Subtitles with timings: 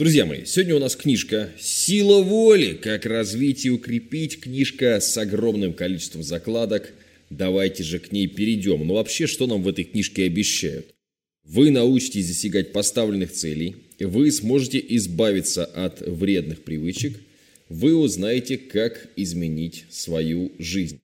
[0.00, 2.72] Друзья мои, сегодня у нас книжка «Сила воли.
[2.72, 4.40] Как развить и укрепить».
[4.40, 6.94] Книжка с огромным количеством закладок.
[7.28, 8.86] Давайте же к ней перейдем.
[8.86, 10.94] Но вообще, что нам в этой книжке обещают?
[11.44, 13.76] Вы научитесь достигать поставленных целей.
[13.98, 17.20] Вы сможете избавиться от вредных привычек.
[17.68, 21.00] Вы узнаете, как изменить свою жизнь.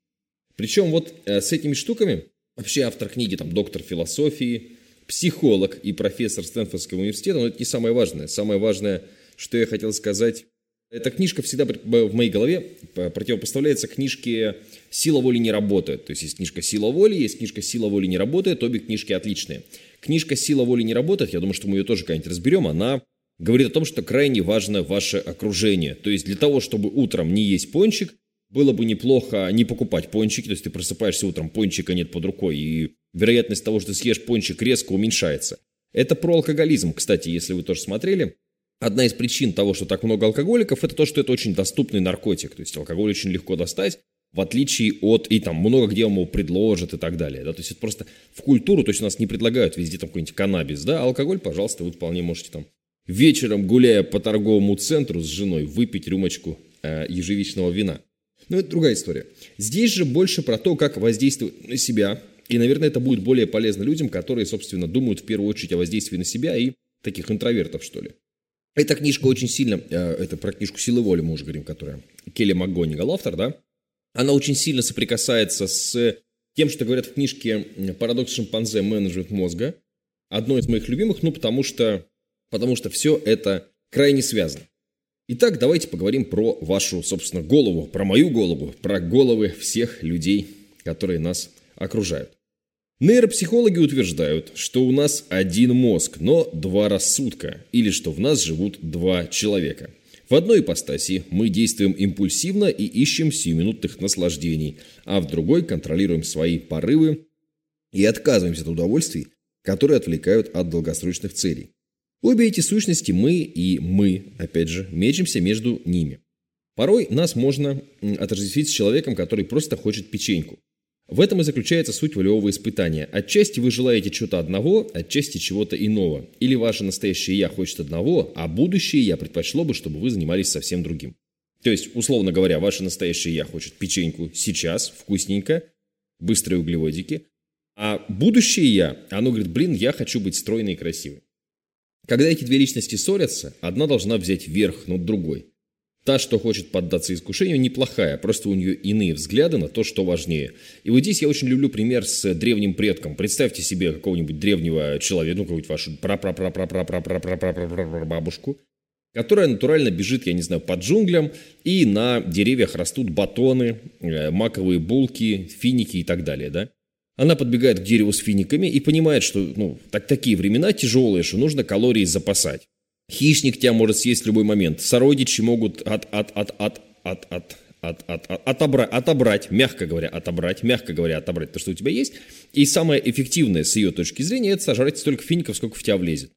[0.57, 2.25] Причем вот э, с этими штуками
[2.57, 4.76] вообще автор книги, там, доктор философии,
[5.07, 8.27] психолог и профессор Стэнфордского университета, но это не самое важное.
[8.27, 9.03] Самое важное,
[9.37, 10.47] что я хотел сказать,
[10.91, 14.57] эта книжка всегда в моей голове противопоставляется книжке
[14.89, 16.07] «Сила воли не работает».
[16.07, 19.63] То есть есть книжка «Сила воли», есть книжка «Сила воли не работает», обе книжки отличные.
[20.01, 23.03] Книжка «Сила воли не работает», я думаю, что мы ее тоже когда-нибудь разберем, она
[23.39, 25.95] говорит о том, что крайне важно ваше окружение.
[25.95, 28.15] То есть для того, чтобы утром не есть пончик,
[28.49, 32.57] было бы неплохо не покупать пончики, то есть ты просыпаешься утром, пончика нет под рукой,
[32.57, 35.59] и вероятность того, что съешь пончик, резко уменьшается.
[35.93, 38.37] Это про алкоголизм, кстати, если вы тоже смотрели.
[38.79, 42.55] Одна из причин того, что так много алкоголиков, это то, что это очень доступный наркотик.
[42.55, 44.01] То есть алкоголь очень легко достать,
[44.33, 47.43] в отличие от, и там много где его предложат и так далее.
[47.43, 47.55] Да?
[47.55, 50.35] То есть это просто в культуру, то есть у нас не предлагают везде там какой-нибудь
[50.35, 52.67] каннабис, да, алкоголь, пожалуйста, вы вполне можете там
[53.07, 58.03] вечером, гуляя по торговому центру с женой, выпить рюмочку э, ежевичного вина.
[58.51, 59.27] Но это другая история.
[59.57, 63.83] Здесь же больше про то, как воздействовать на себя, и, наверное, это будет более полезно
[63.83, 66.73] людям, которые, собственно, думают в первую очередь о воздействии на себя и
[67.03, 68.13] таких интровертов, что ли.
[68.75, 72.03] Эта книжка очень сильно, э, это про книжку «Силы воли» мы уже говорим, которая
[72.35, 73.57] Келли МакГонигал автор, да,
[74.13, 76.19] она очень сильно соприкасается с
[76.55, 77.67] тем, что говорят в книжке
[77.99, 78.83] «Парадокс шимпанзе.
[78.83, 79.75] Менеджмент мозга».
[80.29, 82.07] Одно из моих любимых, ну, потому что,
[82.51, 84.65] потому что все это крайне связано.
[85.29, 90.49] Итак, давайте поговорим про вашу, собственно, голову, про мою голову, про головы всех людей,
[90.83, 92.36] которые нас окружают.
[92.99, 98.79] Нейропсихологи утверждают, что у нас один мозг, но два рассудка, или что в нас живут
[98.81, 99.91] два человека.
[100.31, 106.59] В одной ипостаси мы действуем импульсивно и ищем сиюминутных наслаждений, а в другой контролируем свои
[106.59, 107.27] порывы
[107.93, 109.27] и отказываемся от удовольствий,
[109.63, 111.73] которые отвлекают от долгосрочных целей.
[112.23, 116.21] Обе эти сущности мы и мы, опять же, мечемся между ними.
[116.77, 117.83] Порой нас можно
[118.19, 120.59] отождествить с человеком, который просто хочет печеньку.
[121.09, 123.09] В этом и заключается суть волевого испытания.
[123.13, 126.27] Отчасти вы желаете чего-то одного, отчасти чего-то иного.
[126.41, 130.83] Или ваше настоящее «я» хочет одного, а будущее «я» предпочло бы, чтобы вы занимались совсем
[130.83, 131.15] другим.
[131.63, 135.63] То есть, условно говоря, ваше настоящее «я» хочет печеньку сейчас, вкусненько,
[136.19, 137.27] быстрые углеводики,
[137.77, 141.23] а будущее «я», оно говорит, блин, я хочу быть стройной и красивой.
[142.09, 145.53] Когда эти две личности ссорятся, одна должна взять верх над другой.
[146.07, 150.53] Та, что хочет поддаться искушению, неплохая, просто у нее иные взгляды на то, что важнее.
[150.85, 153.17] И вот здесь я очень люблю пример с древним предком.
[153.17, 155.91] Представьте себе какого-нибудь древнего человека, ну, какую-нибудь вашу
[158.07, 158.57] бабушку,
[159.15, 161.33] которая натурально бежит, я не знаю, под джунглям,
[161.65, 166.71] и на деревьях растут батоны, маковые булки, финики и так далее, да?
[167.17, 171.37] Она подбегает к дереву с финиками и понимает, что ну, так, такие времена тяжелые, что
[171.37, 172.69] нужно калории запасать.
[173.11, 174.81] Хищник тебя может съесть в любой момент.
[174.81, 180.09] Сородичи могут от, от, от, от, от, от, от, от, от, отобрать, отобрать, мягко говоря,
[180.09, 182.15] отобрать, мягко говоря, отобрать то, что у тебя есть.
[182.53, 186.33] И самое эффективное с ее точки зрения, это сожрать столько фиников, сколько в тебя влезет.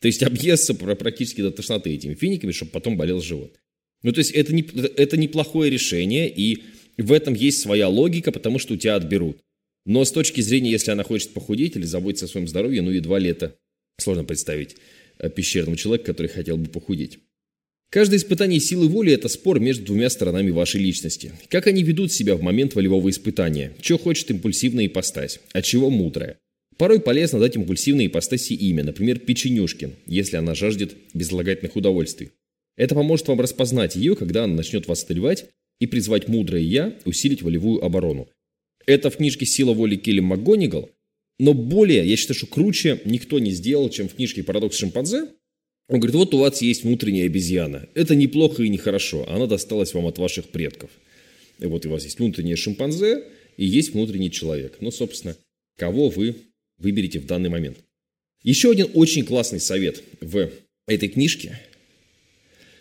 [0.00, 3.56] То есть объесться практически до тошноты этими финиками, чтобы потом болел живот.
[4.02, 4.62] Ну, то есть это, не,
[4.96, 6.64] это неплохое решение, и
[6.96, 9.40] в этом есть своя логика, потому что у тебя отберут.
[9.86, 13.18] Но с точки зрения, если она хочет похудеть или заботиться о своем здоровье, ну, едва
[13.18, 13.56] ли это
[13.98, 14.76] сложно представить
[15.20, 17.18] э, пещерному человеку, который хотел бы похудеть.
[17.90, 21.32] Каждое испытание силы воли– это спор между двумя сторонами вашей личности.
[21.48, 23.72] Как они ведут себя в момент волевого испытания?
[23.82, 25.40] Что хочет импульсивная ипостась?
[25.52, 26.38] А чего мудрая?
[26.76, 32.30] Порой полезно дать импульсивной ипостаси имя, например, печенюшкин, если она жаждет безлагательных удовольствий.
[32.76, 35.46] Это поможет вам распознать ее, когда она начнет вас одолевать,
[35.80, 38.28] и призвать мудрое «я» усилить волевую оборону.
[38.86, 40.90] Это в книжке «Сила воли» Келли МакГонигал.
[41.40, 45.28] Но более, я считаю, что круче никто не сделал, чем в книжке «Парадокс шимпанзе».
[45.88, 47.88] Он говорит, вот у вас есть внутренняя обезьяна.
[47.94, 49.26] Это неплохо и нехорошо.
[49.26, 50.90] Она досталась вам от ваших предков.
[51.58, 53.24] И вот у вас есть внутреннее шимпанзе
[53.56, 54.76] и есть внутренний человек.
[54.80, 55.34] Ну, собственно,
[55.78, 56.36] кого вы
[56.76, 57.78] выберете в данный момент.
[58.42, 60.50] Еще один очень классный совет в
[60.86, 61.58] этой книжке.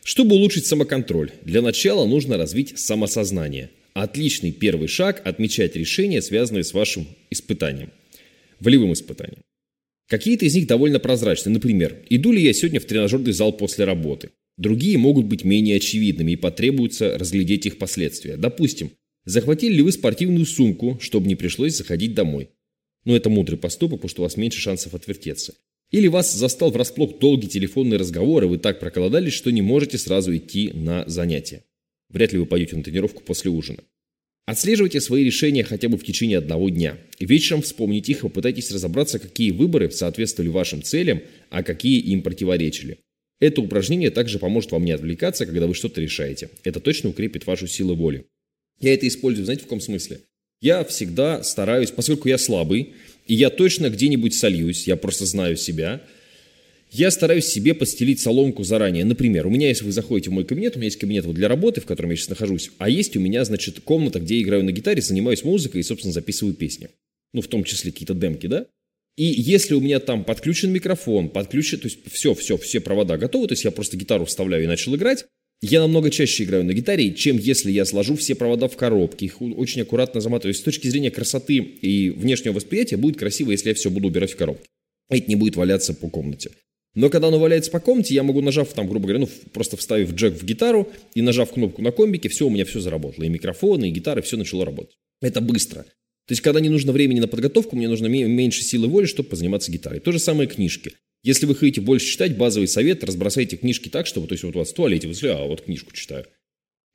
[0.04, 6.74] Чтобы улучшить самоконтроль, для начала нужно развить самосознание– Отличный первый шаг– отмечать решения, связанные с
[6.74, 7.92] вашим испытанием,
[8.60, 9.44] волевым испытанием.
[10.08, 11.52] Какие-то из них довольно прозрачны.
[11.52, 14.32] Например, иду ли я сегодня в тренажерный зал после работы?
[14.58, 18.36] Другие могут быть менее очевидными и потребуется разглядеть их последствия.
[18.36, 18.92] Допустим,
[19.26, 22.50] захватили ли вы спортивную сумку, чтобы не пришлось заходить домой?
[23.06, 25.54] Но это мудрый поступок, потому что у вас меньше шансов отвертеться.
[25.92, 30.36] Или вас застал врасплох долгий телефонный разговор, и вы так проколодались, что не можете сразу
[30.36, 31.64] идти на занятия.
[32.10, 33.80] Вряд ли вы пойдете на тренировку после ужина.
[34.46, 36.98] Отслеживайте свои решения хотя бы в течение одного дня.
[37.20, 43.00] Вечером вспомните их и попытайтесь разобраться, какие выборы соответствовали вашим целям, а какие им противоречили.
[43.40, 46.50] Это упражнение также поможет вам не отвлекаться, когда вы что-то решаете.
[46.64, 48.26] Это точно укрепит вашу силу воли.
[48.80, 50.22] Я это использую, знаете, в каком смысле?
[50.62, 52.94] Я всегда стараюсь, поскольку я слабый,
[53.28, 56.02] и я точно где-нибудь сольюсь, я просто знаю себя,
[56.92, 59.06] я стараюсь себе постелить соломку заранее.
[59.06, 61.48] Например, у меня, если вы заходите в мой кабинет, у меня есть кабинет вот для
[61.48, 64.64] работы, в котором я сейчас нахожусь, а есть у меня, значит, комната, где я играю
[64.64, 66.90] на гитаре, занимаюсь музыкой и, собственно, записываю песни.
[67.34, 68.66] Ну, в том числе какие-то демки, да?
[69.18, 73.48] И если у меня там подключен микрофон, подключен, то есть все, все, все провода готовы,
[73.48, 75.26] то есть я просто гитару вставляю и начал играть,
[75.62, 79.42] я намного чаще играю на гитаре, чем если я сложу все провода в коробке, их
[79.42, 80.54] очень аккуратно заматываю.
[80.54, 84.38] С точки зрения красоты и внешнего восприятия будет красиво, если я все буду убирать в
[84.38, 84.70] коробке.
[85.10, 86.52] Это не будет валяться по комнате.
[86.96, 90.14] Но когда оно валяется по комнате, я могу, нажав там, грубо говоря, ну, просто вставив
[90.14, 93.26] джек в гитару и нажав кнопку на комбике, все, у меня все заработало.
[93.26, 94.98] И микрофоны, и гитары, все начало работать.
[95.22, 95.84] Это быстро.
[95.84, 99.72] То есть, когда не нужно времени на подготовку, мне нужно меньше силы воли, чтобы позаниматься
[99.72, 100.00] гитарой.
[100.00, 100.94] То же самое книжки.
[101.24, 104.60] Если вы хотите больше читать, базовый совет, разбросайте книжки так, чтобы, то есть вот у
[104.60, 106.26] вас в туалете, вы а вот книжку читаю.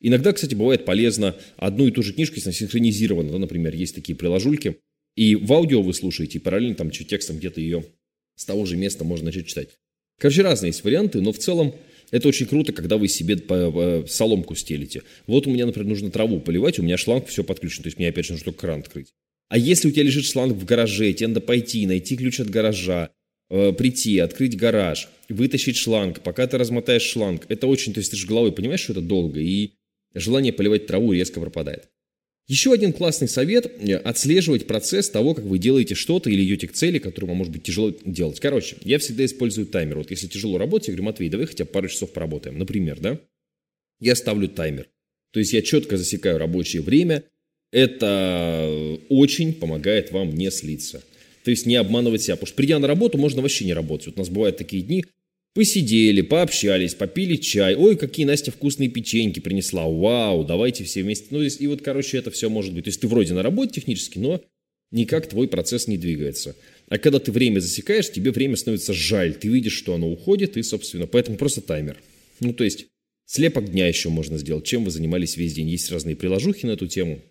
[0.01, 3.95] Иногда, кстати, бывает полезно одну и ту же книжку, если она синхронизирована, да, например, есть
[3.95, 4.79] такие приложульки,
[5.17, 7.85] и в аудио вы слушаете, и параллельно там текстом где-то ее
[8.37, 9.71] с того же места можно начать читать.
[10.19, 11.75] Короче, разные есть варианты, но в целом
[12.11, 13.37] это очень круто, когда вы себе
[14.07, 15.03] соломку стелите.
[15.27, 18.09] Вот у меня, например, нужно траву поливать, у меня шланг все подключен, то есть мне
[18.09, 19.13] опять же нужно только кран открыть.
[19.49, 23.11] А если у тебя лежит шланг в гараже, тебе надо пойти, найти ключ от гаража,
[23.51, 27.45] Э, прийти, открыть гараж, вытащить шланг, пока ты размотаешь шланг.
[27.49, 29.75] Это очень, то есть ты же головой понимаешь, что это долго, и
[30.15, 31.89] желание поливать траву резко пропадает.
[32.47, 33.73] Еще один классный совет–
[34.05, 37.63] отслеживать процесс того, как вы делаете что-то или идете к цели, которую вам может быть
[37.63, 38.39] тяжело делать.
[38.39, 39.97] Короче, я всегда использую таймер.
[39.99, 42.59] Вот если тяжело работать, я говорю, Матвей, давай хотя бы пару часов поработаем.
[42.59, 43.19] Например, да?
[43.99, 44.89] Я ставлю таймер.
[45.33, 47.25] То есть я четко засекаю рабочее время.
[47.73, 51.03] Это очень помогает вам не слиться.
[51.45, 52.37] То есть не обманывать себя.
[52.37, 54.09] Потому что придя на работу, можно вообще не работать.
[54.09, 55.07] Вот у нас бывают такие дни,
[55.55, 57.77] посидели, пообщались, попили чай.
[57.77, 59.87] Ой, какие Настя вкусные печеньки принесла.
[59.87, 61.29] Вау, давайте все вместе.
[61.31, 62.85] Ну, и вот, короче, это все может быть.
[62.85, 64.43] То есть ты вроде на работе технически, но
[64.91, 66.57] никак твой процесс не двигается.
[66.89, 69.35] А когда ты время засекаешь, тебе время становится жаль.
[69.35, 71.97] Ты видишь, что оно уходит, и, собственно, поэтому просто таймер.
[72.41, 72.87] Ну, то есть,
[73.25, 74.67] слепок дня еще можно сделать.
[74.67, 75.69] Чем вы занимались весь день?
[75.69, 77.23] Есть разные приложухи на эту тему.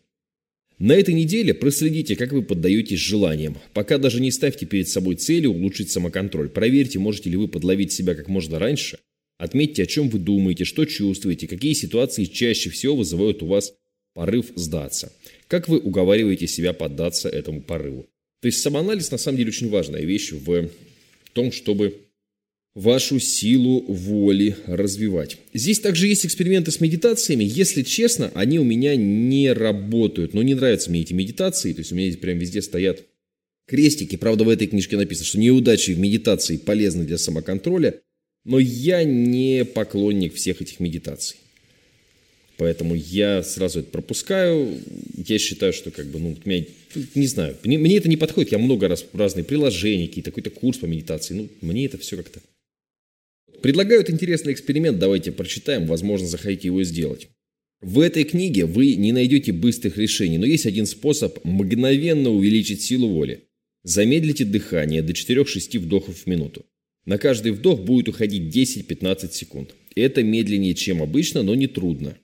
[0.80, 3.58] На этой неделе проследите, как вы поддаетесь желаниям.
[3.74, 6.50] Пока даже не ставьте перед собой целью улучшить самоконтроль.
[6.50, 9.00] Проверьте, можете ли вы подловить себя как можно раньше.
[9.38, 13.74] Отметьте, о чем вы думаете, что чувствуете, какие ситуации чаще всего вызывают у вас
[14.14, 15.12] порыв сдаться.
[15.48, 18.08] Как вы уговариваете себя поддаться этому порыву.
[18.42, 20.70] То есть самоанализ на самом деле очень важная вещь в
[21.34, 22.03] том, чтобы
[22.76, 25.38] вашу силу воли развивать.
[25.54, 27.44] Здесь также есть эксперименты с медитациями.
[27.44, 30.34] Если честно, они у меня не работают.
[30.34, 31.74] Но не нравятся мне эти медитации.
[31.74, 33.06] То есть у меня здесь прям везде стоят
[33.68, 34.16] крестики.
[34.16, 38.02] Правда, в этой книжке написано, что неудачи в медитации полезны для самоконтроля.
[38.44, 41.38] Но я не поклонник всех этих медитаций.
[42.58, 44.80] Поэтому я сразу это пропускаю.
[45.28, 46.66] Я считаю, что как бы, ну, меня,
[47.16, 48.52] не знаю, мне, мне это не подходит.
[48.52, 51.34] Я много раз разные приложения, какие-то, какой-то курс по медитации.
[51.36, 52.42] Ну, мне это все как-то
[53.64, 57.30] Предлагают интересный эксперимент, давайте прочитаем, возможно, захотите его сделать.
[57.80, 63.08] В этой книге вы не найдете быстрых решений, но есть один способ мгновенно увеличить силу
[63.08, 63.46] воли.
[63.84, 66.66] Замедлите дыхание до 4-6 вдохов в минуту.
[67.06, 69.74] На каждый вдох будет уходить 10-15 секунд.
[69.96, 72.18] Это медленнее, чем обычно, но не трудно.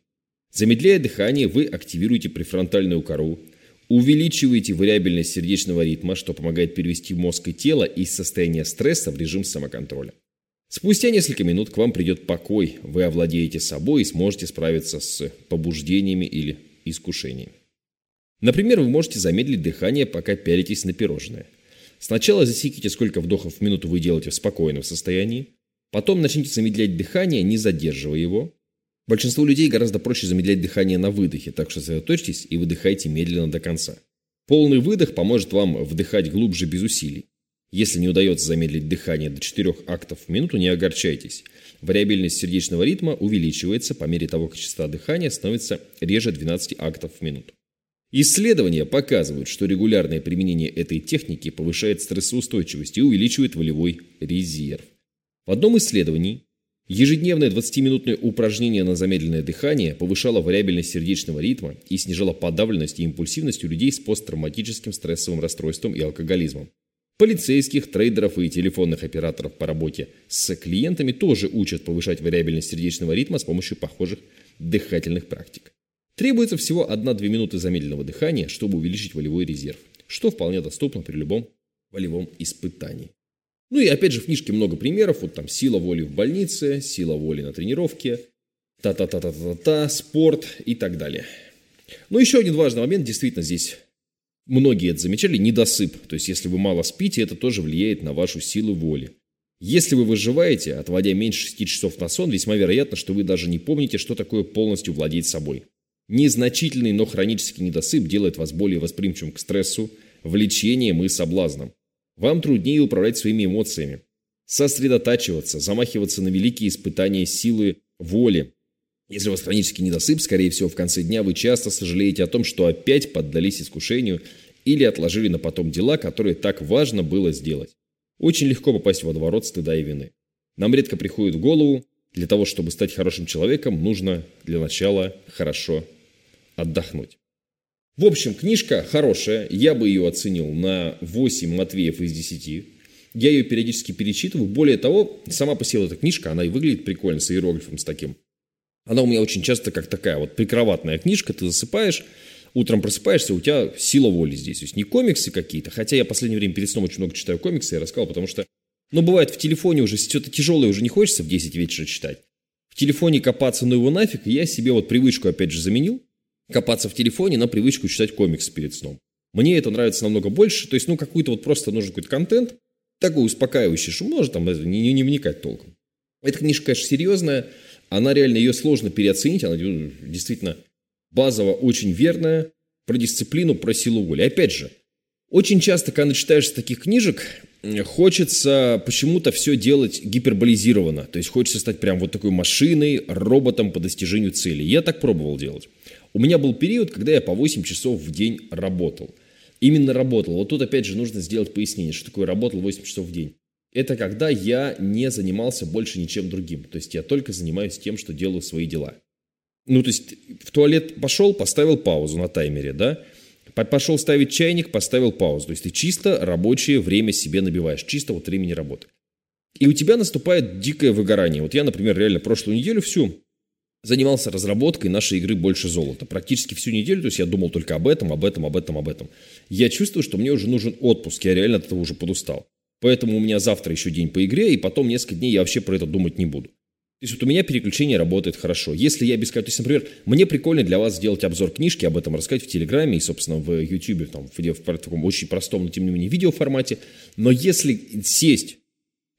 [0.51, 3.39] Замедляя дыхание, вы активируете префронтальную кору,
[3.87, 9.45] увеличиваете вариабельность сердечного ритма, что помогает перевести мозг и тело из состояния стресса в режим
[9.45, 10.11] самоконтроля.
[10.69, 16.25] Спустя несколько минут к вам придет покой, вы овладеете собой и сможете справиться с побуждениями
[16.25, 17.53] или искушениями.
[18.39, 21.47] Например, вы можете замедлить дыхание, пока пялитесь на пирожное.
[21.97, 25.47] Сначала засеките, сколько вдохов в минуту вы делаете в спокойном состоянии.
[25.91, 28.53] Потом начните замедлять дыхание, не задерживая его.
[29.07, 33.59] Большинству людей гораздо проще замедлять дыхание на выдохе, так что сосредоточьтесь и выдыхайте медленно до
[33.59, 33.97] конца.
[34.45, 37.28] Полный выдох поможет вам вдыхать глубже без усилий.
[37.71, 41.43] Если не удается замедлить дыхание до 4 актов в минуту, не огорчайтесь.
[41.81, 47.21] Вариабельность сердечного ритма увеличивается по мере того, как частота дыхания становится реже 12 актов в
[47.21, 47.53] минуту.
[48.11, 54.81] Исследования показывают, что регулярное применение этой техники повышает стрессоустойчивость и увеличивает волевой резерв.
[55.45, 56.41] В одном исследовании
[56.87, 63.63] ежедневное 20-минутное упражнение на замедленное дыхание повышало вариабельность сердечного ритма и снижало подавленность и импульсивность
[63.63, 66.71] у людей с посттравматическим стрессовым расстройством и алкоголизмом.
[67.19, 73.39] Полицейских, трейдеров и телефонных операторов по работе с клиентами тоже учат повышать вариабельность сердечного ритма
[73.39, 74.19] с помощью похожих
[74.57, 75.73] дыхательных практик.
[76.15, 79.75] Требуется всего 1-2 минуты замедленного дыхания, чтобы увеличить волевой резерв,
[80.07, 81.49] что вполне доступно при любом
[81.91, 83.11] волевом испытании.
[83.69, 87.15] Ну и опять же в книжке много примеров, вот там сила воли в больнице, сила
[87.15, 88.21] воли на тренировке,
[88.81, 91.25] та-та-та-та-та-та, спорт и так далее.
[92.09, 93.77] Но еще один важный момент, действительно здесь
[94.49, 96.07] многие это замечали, недосып.
[96.07, 99.11] То есть, если вы мало спите, это тоже влияет на вашу силу воли.
[99.61, 103.59] Если вы выживаете, отводя меньше 6 часов на сон, весьма вероятно, что вы даже не
[103.59, 105.63] помните, что такое полностью владеть собой.
[106.07, 109.91] Незначительный, но хронический недосып делает вас более восприимчивым к стрессу,
[110.23, 111.73] влечениям и соблазнам.
[112.15, 114.01] Вам труднее управлять своими эмоциями,
[114.45, 118.55] сосредотачиваться, замахиваться на великие испытания силы воли.
[119.09, 122.43] Если у вас хронический недосып, скорее всего, в конце дня вы часто сожалеете о том,
[122.43, 124.21] что опять поддались искушению
[124.65, 127.71] или отложили на потом дела, которые так важно было сделать.
[128.19, 130.11] Очень легко попасть в водоворот стыда и вины.
[130.57, 135.85] Нам редко приходит в голову, для того, чтобы стать хорошим человеком, нужно для начала хорошо
[136.55, 137.17] отдохнуть.
[137.97, 142.65] В общем, книжка хорошая, я бы ее оценил на 8 Матвеев из 10.
[143.13, 144.47] Я ее периодически перечитываю.
[144.47, 148.15] Более того, сама по себе эта книжка, она и выглядит прикольно, с иероглифом, с таким.
[148.89, 152.03] Она у меня очень часто как такая вот прикроватная книжка, ты засыпаешь,
[152.55, 154.59] утром просыпаешься, у тебя сила воли здесь.
[154.59, 157.37] То есть не комиксы какие-то, хотя я в последнее время перед сном очень много читаю
[157.37, 158.47] комиксы, я рассказал, потому что,
[158.91, 162.17] ну, бывает в телефоне уже что-то тяжелое уже не хочется в 10 вечера читать.
[162.69, 166.01] В телефоне копаться, ну его нафиг, я себе вот привычку опять же заменил,
[166.51, 168.97] копаться в телефоне на привычку читать комиксы перед сном.
[169.33, 172.55] Мне это нравится намного больше, то есть, ну, какой-то вот просто нужен какой-то контент,
[172.99, 175.75] такой успокаивающий, что можно там не, не вникать толком.
[176.21, 177.47] Эта книжка, конечно, серьезная,
[177.89, 180.57] она реально, ее сложно переоценить, она действительно
[181.11, 182.51] базово очень верная,
[182.85, 184.23] про дисциплину, про силу воли.
[184.23, 184.71] Опять же,
[185.29, 187.23] очень часто, когда читаешь таких книжек,
[187.85, 191.03] хочется почему-то все делать гиперболизированно.
[191.03, 194.63] То есть хочется стать прям вот такой машиной, роботом по достижению цели.
[194.63, 195.69] Я так пробовал делать.
[196.13, 199.13] У меня был период, когда я по 8 часов в день работал.
[199.59, 200.33] Именно работал.
[200.33, 203.35] Вот тут опять же нужно сделать пояснение, что такое работал 8 часов в день.
[203.73, 206.63] Это когда я не занимался больше ничем другим.
[206.63, 208.95] То есть я только занимаюсь тем, что делаю свои дела.
[209.67, 213.03] Ну, то есть в туалет пошел, поставил паузу на таймере, да?
[213.53, 215.47] Пошел ставить чайник, поставил паузу.
[215.47, 218.87] То есть ты чисто рабочее время себе набиваешь, чисто вот времени работы.
[219.59, 221.41] И у тебя наступает дикое выгорание.
[221.41, 223.21] Вот я, например, реально прошлую неделю всю
[223.83, 226.05] занимался разработкой нашей игры «Больше золота».
[226.05, 228.89] Практически всю неделю, то есть я думал только об этом, об этом, об этом, об
[228.89, 229.09] этом.
[229.49, 232.47] Я чувствую, что мне уже нужен отпуск, я реально от этого уже подустал.
[232.81, 235.75] Поэтому у меня завтра еще день по игре, и потом несколько дней я вообще про
[235.75, 236.49] это думать не буду.
[236.99, 238.73] То есть вот у меня переключение работает хорошо.
[238.73, 239.31] Если я без...
[239.31, 242.97] То есть, например, мне прикольно для вас сделать обзор книжки, об этом рассказать в Телеграме
[242.97, 246.09] и, собственно, в Ютубе, там, в, в, в таком очень простом, но тем не менее,
[246.09, 246.79] видеоформате.
[247.15, 248.57] Но если сесть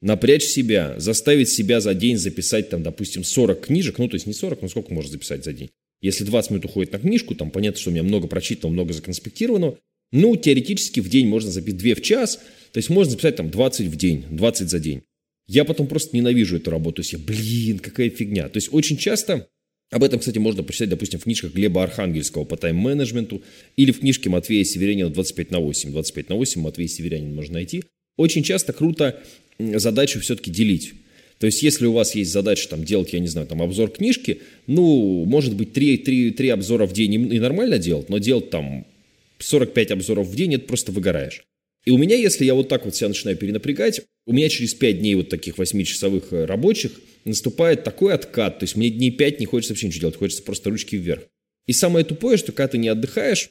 [0.03, 4.35] напрячь себя, заставить себя за день записать, там, допустим, 40 книжек, ну, то есть не
[4.35, 5.71] 40, но сколько можно записать за день?
[6.03, 9.79] Если 20 минут уходит на книжку, там понятно, что у меня много прочитанного, много законспектированного,
[10.13, 12.41] ну, теоретически в день можно записать 2 в час,
[12.73, 15.03] то есть можно записать там 20 в день, 20 за день.
[15.47, 18.49] Я потом просто ненавижу эту работу, то есть я, блин, какая фигня.
[18.49, 19.49] То есть очень часто
[19.91, 23.43] об этом, кстати, можно прочитать, допустим, в книжках Глеба Архангельского по тайм-менеджменту
[23.77, 25.91] или в книжке Матвея Северянина 25 на 8.
[25.91, 27.83] 25 на 8 Матвей Северянин можно найти.
[28.17, 29.21] Очень часто круто
[29.59, 30.95] задачу все-таки делить.
[31.39, 34.43] То есть, если у вас есть задача там, делать, я не знаю, там, обзор книжки,
[34.67, 38.87] ну, может быть, 3, 3, 3 обзора в день и нормально делать, но делать там
[39.39, 41.43] 45 обзоров в день, это просто выгораешь.
[41.85, 44.99] И у меня, если я вот так вот себя начинаю перенапрягать, у меня через 5
[44.99, 46.93] дней вот таких 8-часовых э, рабочих
[47.25, 50.71] наступает такой откат, то есть мне дней 5 не хочется вообще ничего делать, хочется просто
[50.71, 51.23] ручки вверх.
[51.67, 53.51] И самое тупое, что когда ты не отдыхаешь,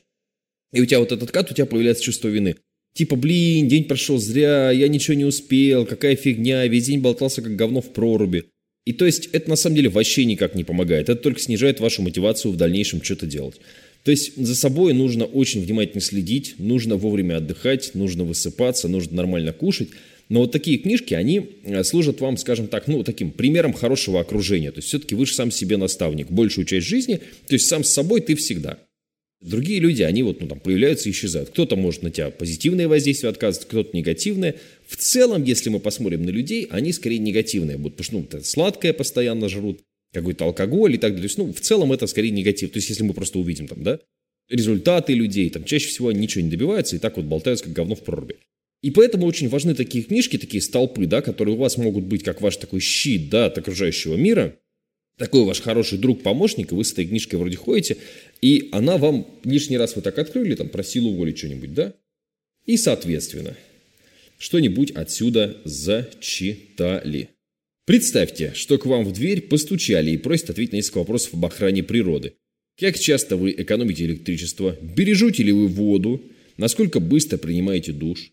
[0.73, 2.55] и у тебя вот этот откат, у тебя появляется чувство вины.
[2.93, 7.55] Типа, блин, день прошел зря, я ничего не успел, какая фигня, весь день болтался как
[7.55, 8.45] говно в проруби.
[8.85, 12.01] И то есть это на самом деле вообще никак не помогает, это только снижает вашу
[12.01, 13.59] мотивацию в дальнейшем что-то делать.
[14.03, 19.53] То есть за собой нужно очень внимательно следить, нужно вовремя отдыхать, нужно высыпаться, нужно нормально
[19.53, 19.89] кушать.
[20.29, 24.71] Но вот такие книжки, они э, служат вам, скажем так, ну, таким примером хорошего окружения.
[24.71, 27.89] То есть все-таки вы же сам себе наставник большую часть жизни, то есть сам с
[27.89, 28.77] собой ты всегда.
[29.41, 31.49] Другие люди, они вот, ну, там, появляются и исчезают.
[31.49, 34.55] Кто-то может на тебя позитивное воздействие отказывать, кто-то негативное.
[34.85, 38.93] В целом, если мы посмотрим на людей, они скорее негативные будут, потому что, ну, сладкое
[38.93, 39.81] постоянно жрут,
[40.13, 41.21] какой-то алкоголь и так далее.
[41.21, 42.71] То есть, ну, в целом это скорее негатив.
[42.71, 43.99] То есть, если мы просто увидим там, да,
[44.49, 47.95] результаты людей, там, чаще всего они ничего не добиваются и так вот болтаются, как говно
[47.95, 48.35] в проруби.
[48.81, 52.41] И поэтому очень важны такие книжки, такие столпы, да, которые у вас могут быть как
[52.41, 54.55] ваш такой щит, да, от окружающего мира–
[55.19, 57.97] такой ваш хороший друг, помощник, и вы с этой книжкой вроде ходите,
[58.41, 61.93] и она вам лишний раз вы так открыли, там, про силу воли что-нибудь, да?
[62.65, 63.55] И, соответственно,
[64.37, 67.29] что-нибудь отсюда зачитали.
[67.89, 71.81] Представьте, что к вам в дверь постучали и просят ответить на несколько вопросов об охране
[71.81, 72.33] природы.
[72.79, 74.77] Как часто вы экономите электричество?
[74.79, 76.21] Бережете ли вы воду?
[76.57, 78.29] Насколько быстро принимаете душ?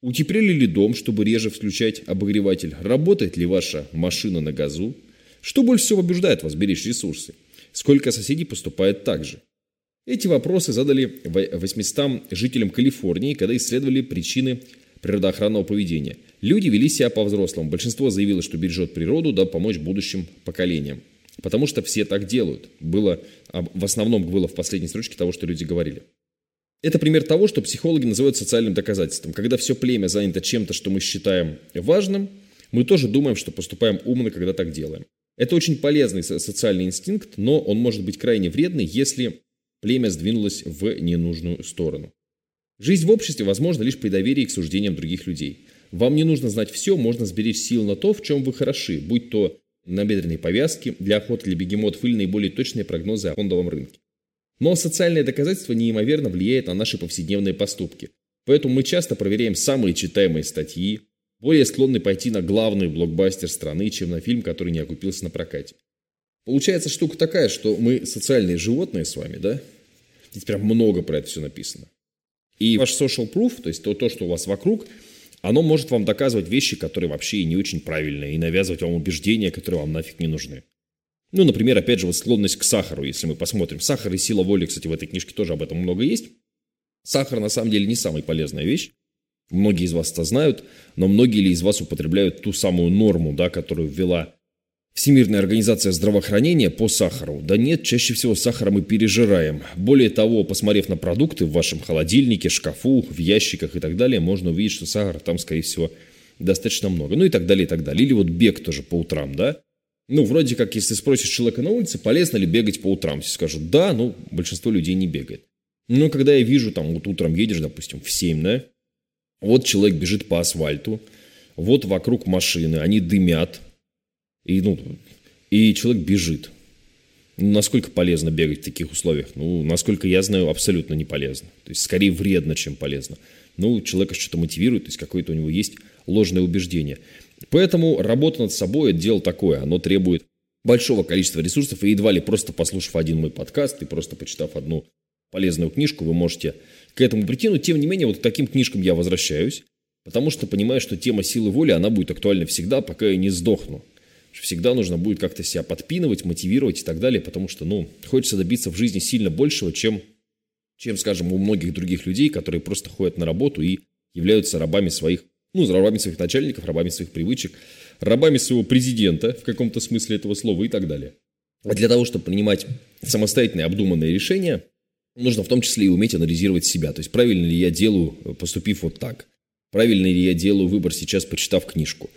[0.00, 2.76] Утеплили ли дом, чтобы реже включать обогреватель?
[2.80, 4.94] Работает ли ваша машина на газу?
[5.40, 7.34] Что больше всего побеждает вас беречь ресурсы?
[7.72, 9.42] Сколько соседей поступает так же?
[10.06, 14.60] Эти вопросы задали 800 жителям Калифорнии, когда исследовали причины
[15.00, 16.16] природоохранного поведения.
[16.40, 17.70] Люди вели себя по-взрослому.
[17.70, 21.02] Большинство заявило, что бережет природу, да помочь будущим поколениям.
[21.42, 22.68] Потому что все так делают.
[22.80, 23.20] Было,
[23.52, 26.02] в основном было в последней строчке того, что люди говорили.
[26.82, 29.32] Это пример того, что психологи называют социальным доказательством.
[29.32, 32.28] Когда все племя занято чем-то, что мы считаем важным,
[32.72, 35.04] мы тоже думаем, что поступаем умно, когда так делаем.
[35.36, 39.40] Это очень полезный социальный инстинкт, но он может быть крайне вредный, если
[39.80, 42.12] племя сдвинулось в ненужную сторону.
[42.78, 45.66] Жизнь в обществе возможна лишь при доверии к суждениям других людей.
[45.92, 49.30] Вам не нужно знать все, можно сберечь сил на то, в чем вы хороши, будь
[49.30, 53.98] то набедренные повязки для охоты для бегемотов или наиболее точные прогнозы о фондовом рынке.
[54.60, 58.10] Но социальное доказательство неимоверно влияет на наши повседневные поступки.
[58.44, 61.00] Поэтому мы часто проверяем самые читаемые статьи,
[61.40, 65.74] более склонны пойти на главный блокбастер страны, чем на фильм, который не окупился на прокате.
[66.44, 69.60] Получается штука такая, что мы социальные животные с вами, да?
[70.30, 71.86] Здесь прям много про это все написано.
[72.58, 74.86] И ваш social proof, то есть то, то, что у вас вокруг,
[75.42, 79.50] оно может вам доказывать вещи, которые вообще и не очень правильные, и навязывать вам убеждения,
[79.50, 80.64] которые вам нафиг не нужны.
[81.32, 83.80] Ну, например, опять же, вот склонность к сахару, если мы посмотрим.
[83.80, 86.30] Сахар и сила воли, кстати, в этой книжке тоже об этом много есть.
[87.02, 88.92] Сахар на самом деле не самая полезная вещь.
[89.50, 90.64] Многие из вас это знают,
[90.96, 94.34] но многие ли из вас употребляют ту самую норму, да, которую ввела
[94.94, 97.40] Всемирная организация здравоохранения по сахару.
[97.42, 99.62] Да нет, чаще всего сахар мы пережираем.
[99.76, 104.50] Более того, посмотрев на продукты в вашем холодильнике, шкафу, в ящиках и так далее, можно
[104.50, 105.90] увидеть, что сахара там, скорее всего,
[106.38, 107.16] достаточно много.
[107.16, 108.04] Ну и так далее, и так далее.
[108.04, 109.60] Или вот бег тоже по утрам, да?
[110.08, 113.70] Ну, вроде как, если спросишь человека на улице, полезно ли бегать по утрам, все скажут,
[113.70, 115.44] да, ну, большинство людей не бегает.
[115.88, 118.64] Но когда я вижу, там, вот утром едешь, допустим, в 7, да,
[119.40, 121.00] вот человек бежит по асфальту,
[121.54, 123.60] вот вокруг машины, они дымят,
[124.44, 124.78] и, ну,
[125.50, 126.50] и человек бежит.
[127.36, 129.28] Ну, насколько полезно бегать в таких условиях?
[129.34, 131.48] Ну, насколько я знаю, абсолютно не полезно.
[131.64, 133.16] То есть, скорее вредно, чем полезно.
[133.56, 135.74] Ну, человека что-то мотивирует, то есть, какое-то у него есть
[136.06, 136.98] ложное убеждение.
[137.48, 139.62] Поэтому работа над собой– это дело такое.
[139.62, 140.24] Оно требует
[140.64, 144.84] большого количества ресурсов, и едва ли просто послушав один мой подкаст и просто почитав одну
[145.30, 146.54] полезную книжку, вы можете
[146.94, 147.48] к этому прийти.
[147.48, 149.64] Но, тем не менее, вот к таким книжкам я возвращаюсь,
[150.04, 153.82] потому что понимаю, что тема силы воли, она будет актуальна всегда, пока я не сдохну.
[154.32, 158.70] Всегда нужно будет как-то себя подпинывать, мотивировать и так далее, потому что, ну, хочется добиться
[158.70, 160.02] в жизни сильно большего, чем,
[160.76, 163.80] чем, скажем, у многих других людей, которые просто ходят на работу и
[164.14, 167.52] являются рабами своих ну, рабами своих начальников, рабами своих привычек,
[167.98, 171.14] рабами своего президента в каком-то смысле этого слова и так далее.
[171.64, 172.66] А для того, чтобы принимать
[173.02, 174.64] самостоятельные обдуманные решения,
[175.16, 176.92] нужно в том числе и уметь анализировать себя.
[176.92, 179.26] То есть, правильно ли я делаю, поступив вот так?
[179.70, 182.10] Правильно ли я делаю выбор сейчас, почитав книжку?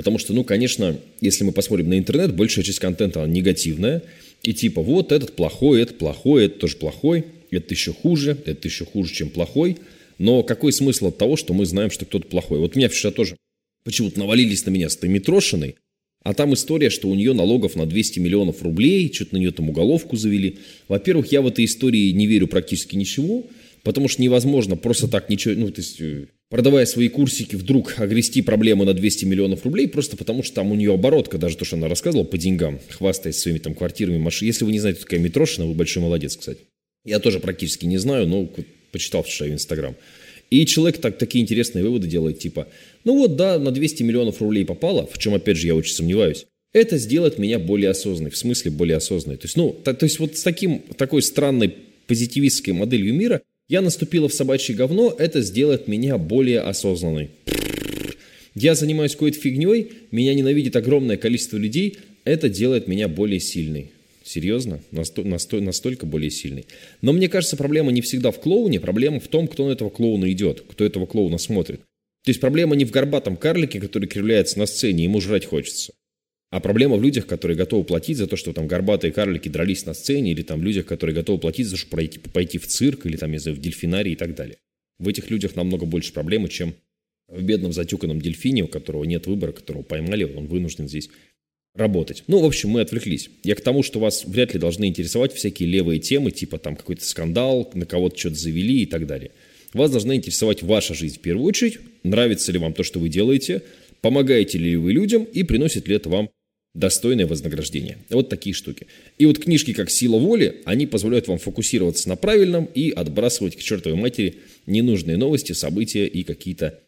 [0.00, 4.02] Потому что, ну, конечно, если мы посмотрим на интернет, большая часть контента она негативная.
[4.42, 8.86] И типа, вот этот плохой, это плохой, это тоже плохой, это еще хуже, это еще
[8.86, 9.76] хуже, чем плохой–
[10.20, 12.58] но какой смысл от того, что мы знаем, что кто-то плохой?
[12.58, 13.38] Вот меня вчера тоже
[13.84, 15.76] почему-то навалились на меня с той Митрошиной,
[16.22, 19.70] а там история, что у нее налогов на 200 миллионов рублей, что-то на нее там
[19.70, 20.58] уголовку завели.
[20.88, 23.46] Во-первых, я в этой истории не верю практически ничего,
[23.82, 28.42] потому что невозможно просто так ничего, ну, то есть, э, продавая свои курсики, вдруг огрести
[28.42, 31.76] проблему на 200 миллионов рублей, просто потому что там у нее оборотка, даже то, что
[31.76, 34.50] она рассказывала по деньгам, хвастаясь своими там квартирами, машинами.
[34.50, 36.60] Если вы не знаете, такая Митрошина, вы большой молодец, кстати.
[37.06, 38.50] Я тоже практически не знаю, но
[38.92, 39.96] почитал вчера в Инстаграм.
[40.50, 42.66] И человек так, такие интересные выводы делает, типа,
[43.04, 46.46] ну вот да, на 200 миллионов рублей попало, в чем, опять же, я очень сомневаюсь.
[46.72, 49.38] Это сделает меня более осознанной, в смысле более осознанной.
[49.38, 51.74] То есть, ну, то, то есть вот с таким, такой странной
[52.06, 57.30] позитивистской моделью мира я наступила в собачье говно, это сделает меня более осознанной.
[58.56, 63.92] Я занимаюсь какой-то фигней, меня ненавидит огромное количество людей, это делает меня более сильной.
[64.24, 64.80] Серьезно?
[64.90, 66.66] Насто, насто, настолько более сильный.
[67.00, 70.30] Но мне кажется, проблема не всегда в клоуне, проблема в том, кто на этого клоуна
[70.32, 71.80] идет, кто этого клоуна смотрит.
[72.24, 75.92] То есть проблема не в горбатом карлике, который кривляется на сцене, ему жрать хочется.
[76.50, 79.94] А проблема в людях, которые готовы платить за то, что там горбатые карлики дрались на
[79.94, 83.16] сцене, или там людях, которые готовы платить за то, чтобы пойти, пойти в цирк, или
[83.16, 84.56] там, я знаю, в дельфинарий и так далее.
[84.98, 86.74] В этих людях намного больше проблемы, чем
[87.28, 91.08] в бедном затюканном дельфине, у которого нет выбора, которого поймали, он вынужден здесь
[91.76, 92.24] работать.
[92.26, 93.30] Ну, в общем, мы отвлеклись.
[93.44, 97.04] Я к тому, что вас вряд ли должны интересовать всякие левые темы, типа там какой-то
[97.04, 99.30] скандал, на кого-то что-то завели и так далее.
[99.72, 103.62] Вас должна интересовать ваша жизнь в первую очередь, нравится ли вам то, что вы делаете,
[104.00, 106.28] помогаете ли вы людям и приносит ли это вам
[106.74, 107.98] достойное вознаграждение.
[108.10, 108.86] Вот такие штуки.
[109.18, 113.60] И вот книжки как «Сила воли», они позволяют вам фокусироваться на правильном и отбрасывать к
[113.60, 116.80] чертовой матери ненужные новости, события и какие-то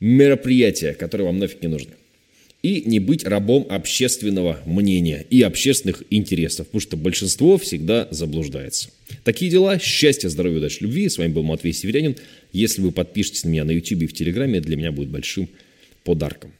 [0.00, 1.92] мероприятия, которые вам нафиг не нужны.
[2.60, 8.90] И не быть рабом общественного мнения и общественных интересов, потому что большинство всегда заблуждается.
[9.22, 9.78] Такие дела.
[9.78, 11.08] Счастья, здоровья, удачи, любви.
[11.08, 12.16] С вами был Матвей Северянин.
[12.52, 15.48] Если вы подпишетесь на меня на YouTube и в Телеграме, для меня будет большим
[16.02, 16.52] подарком.